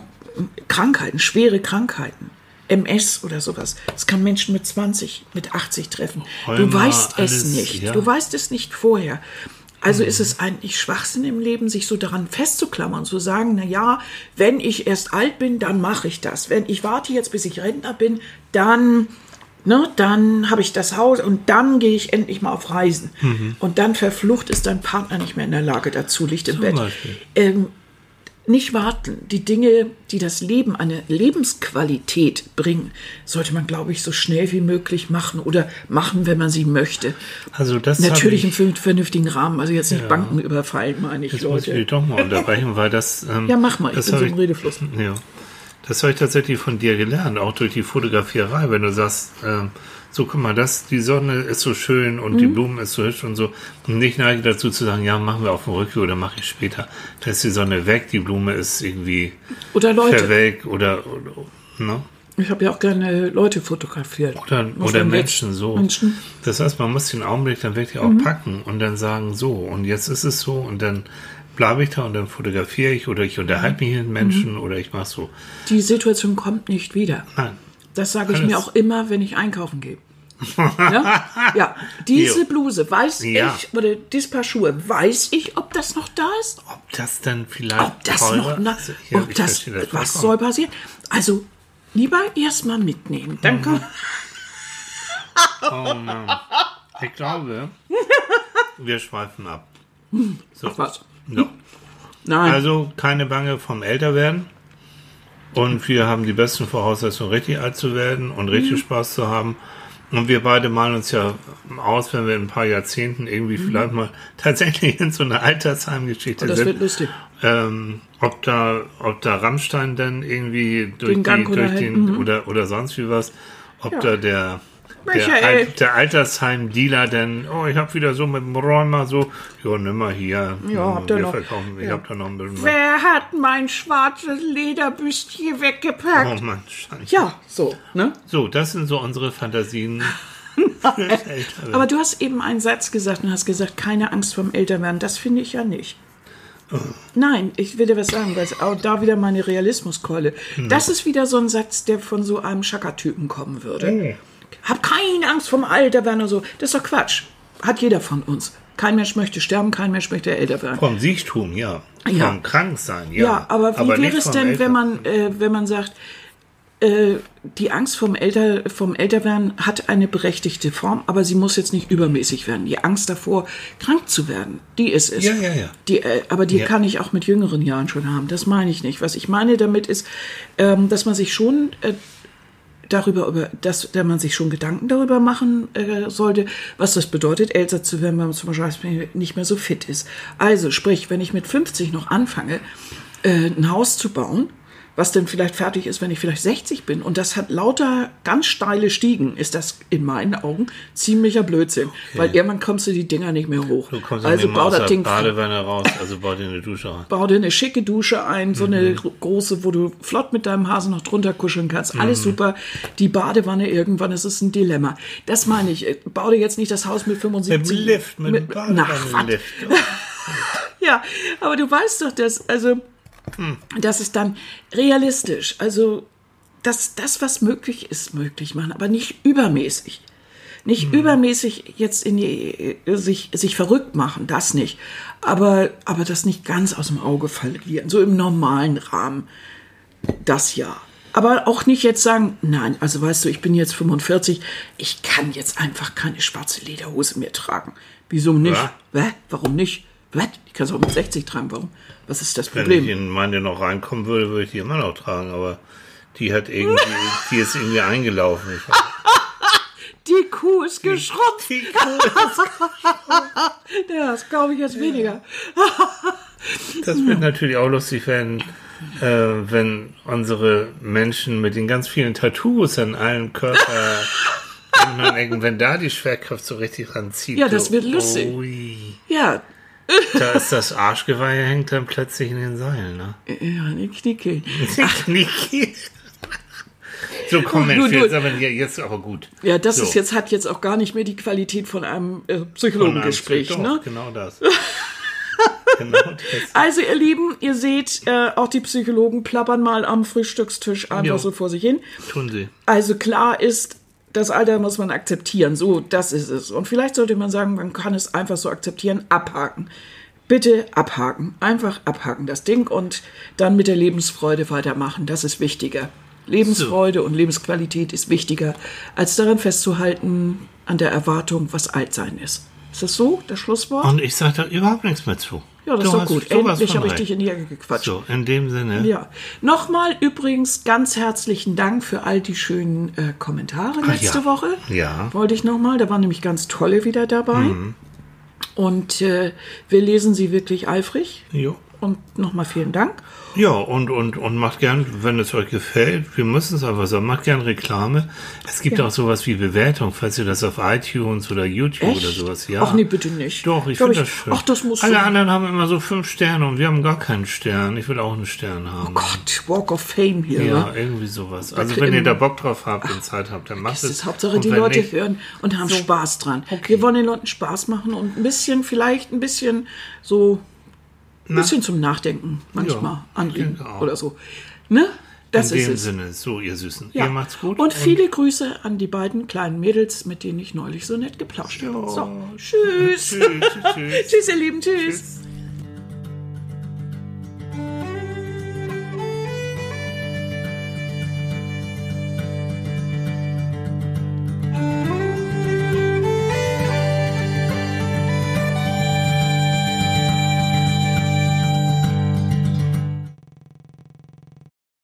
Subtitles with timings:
[0.67, 2.31] Krankheiten, schwere Krankheiten.
[2.69, 3.75] MS oder sowas.
[3.87, 6.21] Das kann Menschen mit 20, mit 80 treffen.
[6.45, 7.81] du Rheuma, weißt es alles, nicht.
[7.81, 7.91] ja.
[7.93, 9.19] Du weißt es nicht vorher.
[9.81, 13.99] Also ist es eigentlich Schwachsinn im Leben, sich so daran festzuklammern, zu sagen, na ja,
[14.35, 16.49] wenn ich erst alt bin, dann mache ich das.
[16.49, 18.19] Wenn ich warte jetzt, bis ich Rentner bin,
[18.51, 19.07] dann,
[19.63, 23.11] ne, dann habe ich das Haus und dann gehe ich endlich mal auf Reisen.
[23.59, 26.61] Und dann verflucht ist dein Partner nicht mehr in der Lage dazu, liegt im Zum
[26.61, 26.91] Bett.
[27.35, 27.67] Ähm,
[28.49, 29.19] nicht warten.
[29.31, 32.91] Die Dinge, die das Leben, eine Lebensqualität bringen,
[33.25, 37.13] sollte man, glaube ich, so schnell wie möglich machen oder machen, wenn man sie möchte.
[37.51, 40.07] Also das Natürlich hab im ich, vernünftigen Rahmen, also jetzt nicht Ja.
[40.07, 41.85] Banken überfallen, meine ich, Jetzt muss ich Leute.
[41.85, 43.25] doch mal unterbrechen, weil das.
[43.29, 44.79] Ähm, Ja, mach mal, ich das bin so im Redefluss.
[44.97, 45.15] Ja.
[45.87, 49.71] Das habe ich tatsächlich von dir gelernt, auch durch die Fotografierei, wenn du sagst, ähm,
[50.11, 52.37] so guck mal, das, die Sonne ist so schön und Mhm.
[52.39, 53.51] die Blumen ist so hübsch und so.
[53.87, 56.45] Und nicht neige dazu zu sagen, ja, machen wir auf dem Rückweg oder mache ich
[56.47, 56.87] später.
[57.23, 59.33] Da ist die Sonne weg, die Blume ist irgendwie
[59.73, 60.17] Oder Leute.
[60.19, 61.45] verwelkt oder, oder
[61.77, 62.01] ne?
[62.37, 64.37] Ich habe ja auch gerne Leute fotografiert.
[64.41, 65.75] Oder, oder Menschen so.
[65.75, 66.17] Menschen.
[66.45, 68.19] Das heißt, man muss den Augenblick dann wirklich Mhm.
[68.19, 71.03] auch packen und dann sagen, so, und jetzt ist es so und dann
[71.57, 74.61] bleibe ich da und dann fotografiere ich oder ich unterhalte mich mit Menschen Mhm.
[74.61, 75.29] oder ich mache so.
[75.69, 77.25] Die Situation kommt nicht wieder.
[77.35, 77.51] Nein.
[77.93, 78.49] Das sage ich Alles.
[78.51, 79.97] mir auch immer, wenn ich einkaufen gehe.
[80.57, 81.25] ja?
[81.55, 81.75] ja,
[82.07, 82.45] diese Jo.
[82.45, 83.55] Bluse weiß Ja.
[83.57, 86.59] ich, oder dieses Paar Schuhe, weiß ich, ob das noch da ist?
[86.71, 88.91] Ob das dann vielleicht Ob das teurer noch, na, ist?
[89.09, 90.71] Ja, ob das, das was soll passieren?
[91.09, 91.43] Also,
[91.93, 93.37] lieber erstmal mitnehmen.
[93.41, 93.81] Dann Mhm.
[95.61, 96.29] Oh Mann.
[97.01, 97.69] Ich glaube,
[98.77, 99.67] wir schweifen ab.
[100.53, 100.77] So.
[100.77, 101.01] was?
[101.27, 101.45] Ja.
[102.25, 104.47] Nein, Also keine Bange vom Älterwerden.
[105.59, 108.77] Und wir haben die besten Voraussetzungen, richtig alt zu werden und richtig Mhm.
[108.77, 109.55] Spaß zu haben.
[110.11, 111.35] Und wir beide malen uns ja
[111.77, 116.45] aus, wenn wir in ein paar Jahrzehnten irgendwie vielleicht mal tatsächlich in so eine Altersheimgeschichte
[116.45, 116.65] Oh, das sind.
[116.67, 117.09] wird lustig.
[117.43, 122.05] Ähm, ob da, ob da Rammstein dann irgendwie durch Den Gang die, durch oder- den
[122.05, 122.17] mhm.
[122.17, 123.31] oder oder sonst wie was,
[123.81, 123.99] ob Ja.
[123.99, 124.59] da der
[125.05, 125.43] der, Michael.
[125.43, 129.31] Al der Altersheim-Dealer denn, oh, ich habe wieder so mit dem Rheuma so,
[129.63, 131.31] ja, nimm mal hier, Ja, habt ihr noch.
[131.31, 131.93] verkaufen, ich Ja.
[131.93, 132.63] hab da noch ein bisschen was.
[132.63, 136.39] Wer hat mein schwarzes Lederbüstchen weggepackt?
[136.41, 137.03] Oh Mann, Scheiße.
[137.07, 138.13] Ja, so, ne?
[138.25, 140.03] So, das sind so unsere Fantasien.
[141.71, 144.99] Aber du hast eben einen Satz gesagt und hast gesagt, keine Angst vorm Älterwerden.
[144.99, 145.97] Das finde ich ja nicht.
[147.15, 150.33] Nein, ich will dir was sagen, weil es auch da wieder meine Realismuskeule.
[150.67, 154.17] Das ist wieder so ein Satz, der von so einem Schackertypen kommen würde.
[154.63, 156.41] Hab keine Angst vom Älterwerden oder so.
[156.59, 157.23] Das ist doch Quatsch.
[157.61, 158.53] Hat jeder von uns.
[158.77, 160.79] Kein Mensch möchte sterben, kein Mensch möchte älter werden.
[160.79, 161.81] Vom Siechtum, ja.
[162.09, 162.27] Ja.
[162.27, 163.23] Vom Kranksein, ja.
[163.23, 165.91] Ja, aber wie nicht wäre es denn, wenn man, äh, wenn man sagt,
[166.79, 167.15] äh,
[167.57, 171.91] die Angst vom, Älter, vom Älterwerden hat eine berechtigte Form, aber sie muss jetzt nicht
[171.91, 172.65] übermäßig werden.
[172.65, 173.47] Die Angst davor,
[173.79, 175.25] krank zu werden, die ist es.
[175.25, 175.69] Ja, ja, ja.
[175.89, 176.65] Die, äh, aber die Ja.
[176.65, 178.29] kann ich auch mit jüngeren Jahren schon haben.
[178.29, 179.01] Das meine ich nicht.
[179.01, 180.07] Was ich meine damit ist,
[180.57, 181.93] ähm, dass man sich schon äh,
[182.89, 186.45] darüber, über, dass dass man sich schon Gedanken darüber machen äh, sollte,
[186.77, 190.07] was das bedeutet, älter zu werden, wenn man zum Beispiel nicht mehr so fit ist.
[190.37, 192.59] Also sprich, wenn ich mit 50 noch anfange,
[193.23, 194.49] äh, ein Haus zu bauen,
[194.99, 198.45] was denn vielleicht fertig ist, wenn ich vielleicht 60 bin, und das hat lauter ganz
[198.47, 203.31] steile Stiegen, ist das in meinen Augen ziemlicher Blödsinn, weil irgendwann kommst du die Dinger
[203.31, 203.89] nicht mehr hoch.
[203.89, 207.05] Du kommst also bau das Ding Badewanne raus, also bau dir eine Dusche rein.
[207.07, 210.67] bau dir eine schicke Dusche ein, so eine gro- große, wo du flott mit deinem
[210.67, 211.97] Hasen noch drunter kuscheln kannst.
[211.97, 212.55] Alles super.
[212.99, 214.97] Die Badewanne irgendwann, es ist ein Dilemma.
[215.25, 215.85] Das meine ich.
[216.13, 217.57] Bau dir jetzt nicht das Haus mit 75.
[217.57, 218.99] Mit dem Lift, mit dem Na, was?
[218.99, 219.43] Badewanne-Lift.
[220.81, 221.03] Ja,
[221.41, 222.75] aber du weißt doch, dass, also,
[223.79, 224.37] das ist dann
[224.73, 225.55] realistisch.
[225.59, 226.05] Also,
[226.63, 230.01] dass das, was möglich ist, möglich machen, aber nicht übermäßig.
[230.65, 234.77] Nicht übermäßig jetzt in die, sich, sich verrückt machen, das nicht.
[235.21, 239.27] Aber, aber das nicht ganz aus dem Auge verlieren, so im normalen Rahmen.
[240.25, 240.75] Das ja.
[241.13, 244.41] Aber auch nicht jetzt sagen, nein, also weißt du, ich bin jetzt 45,
[244.77, 247.73] ich kann jetzt einfach keine schwarze Lederhose mehr tragen.
[248.09, 248.61] Wieso nicht?
[248.93, 249.01] Ja.
[249.01, 249.13] Hä?
[249.29, 249.85] Warum nicht?
[250.13, 250.27] Was?
[250.47, 251.51] Ich kann es auch mit 60 tragen.
[251.51, 251.69] Warum?
[252.07, 252.83] Was ist das Wenn Problem?
[252.85, 255.59] ich in meine noch reinkommen würde, würde ich die immer noch tragen, aber
[256.17, 256.81] die hat irgendwie,
[257.31, 258.59] die ist irgendwie eingelaufen.
[260.07, 261.49] Die Kuh ist geschrumpft.
[261.49, 261.97] Die Kuh
[263.89, 265.21] Ja, das glaube ich jetzt weniger.
[266.85, 268.39] Das wird natürlich auch lustig, wenn,
[269.01, 273.99] äh, wenn unsere Menschen mit den ganz vielen Tattoos an allen Körper,
[274.97, 277.37] wenn da die Schwerkraft so richtig ranzieht.
[277.37, 278.33] Ja, das wird lustig.
[278.33, 278.77] Ui,
[279.09, 279.41] Ja,
[280.13, 283.15] da ist das Arschgeweih hängt dann plötzlich in den Seilen, ne?
[283.27, 284.41] ja, die Knicke.
[285.07, 285.75] Niki.
[287.29, 289.29] So, komm, Du, Mensch, jetzt aber, jetzt aber gut.
[289.41, 289.83] Ja, das so.
[289.83, 293.79] ist jetzt, hat jetzt auch gar nicht mehr die Qualität von einem äh, Psychologengespräch, ne?
[293.83, 294.39] Genau das.
[295.77, 296.19] genau das.
[296.53, 301.17] Also, ihr Lieben, ihr seht, äh, auch die Psychologen plappern mal am Frühstückstisch einfach Jo.
[301.17, 301.79] so vor sich hin.
[302.11, 302.49] Tun sie.
[302.65, 303.77] Also klar ist,
[304.13, 305.55] das Alter muss man akzeptieren.
[305.55, 306.51] So, das ist es.
[306.51, 309.69] Und vielleicht sollte man sagen, man kann es einfach so akzeptieren, abhaken.
[310.27, 311.35] Bitte abhaken.
[311.39, 313.01] Einfach abhaken das Ding und
[313.37, 315.05] dann mit der Lebensfreude weitermachen.
[315.05, 315.89] Das ist wichtiger.
[316.27, 318.53] Lebensfreude und Lebensqualität ist wichtiger,
[318.95, 322.45] als daran festzuhalten, an der Erwartung, was Altsein ist.
[322.71, 323.85] Ist das so, das Schlusswort?
[323.85, 325.41] Und ich sage da überhaupt nichts mehr zu.
[325.65, 326.31] Ja, das Du ist doch gut.
[326.31, 327.85] Endlich habe ich dich in die Ecke gequatscht.
[327.85, 328.85] So, in dem Sinne.
[328.87, 329.09] Ja,
[329.41, 334.25] nochmal übrigens ganz herzlichen Dank für all die schönen äh, Kommentare letzte ja.
[334.25, 334.57] Woche.
[334.69, 335.09] Ja.
[335.09, 335.13] Mhm.
[335.13, 337.51] Wollte ich nochmal, da waren nämlich ganz tolle wieder dabei.
[338.55, 339.31] Und äh,
[339.69, 341.23] wir lesen sie wirklich eifrig.
[341.31, 341.55] Jo.
[341.81, 342.91] Und nochmal vielen Dank.
[343.35, 347.05] Ja, und, und, und macht gern, wenn es euch gefällt, wir müssen es einfach sagen,
[347.05, 348.09] macht gern Reklame.
[348.45, 348.87] Es gibt Ja.
[348.87, 352.03] auch sowas wie Bewertung, falls ihr das auf iTunes oder YouTube Echt?
[352.03, 352.61] oder sowas, ja.
[352.63, 353.47] Ach nee, bitte nicht.
[353.47, 354.33] Doch, ich finde das schön.
[354.33, 356.99] Ach, das muss Alle so- anderen haben immer so fünf Sterne und wir haben gar
[356.99, 357.77] keinen Stern.
[357.77, 358.93] Ich will auch einen Stern haben.
[358.93, 360.43] Gott, Walk of Fame hier.
[360.43, 360.73] Ja, ne?
[360.75, 361.53] irgendwie sowas.
[361.53, 363.89] Also wenn ihr da Bock drauf habt und Zeit habt, dann macht Es es.
[363.91, 366.43] ist Hauptsache, Und die Leute nicht- hören und haben Spaß dran.
[366.67, 369.67] Wir wollen den Leuten Spaß machen und ein bisschen, vielleicht ein bisschen
[370.01, 370.39] so,
[371.29, 373.79] ein bisschen zum Nachdenken manchmal Ja, anregen genau.
[373.81, 374.17] oder so.
[374.67, 374.87] Ne?
[375.31, 375.83] Das In ist dem es.
[375.83, 376.89] Sinne, so ihr Süßen.
[376.93, 377.05] Ja.
[377.05, 377.59] Ihr macht's gut.
[377.59, 381.61] Und viele Grüße an die beiden kleinen Mädels, mit denen ich neulich so nett geplauscht
[381.61, 381.87] habe.
[381.87, 383.09] So, tschüss.
[383.09, 383.39] Tschüss, tschüss,
[383.75, 384.07] tschüss.
[384.07, 384.75] Tschüss, ihr Lieben, tschüss.
[384.85, 385.19] Tschüss.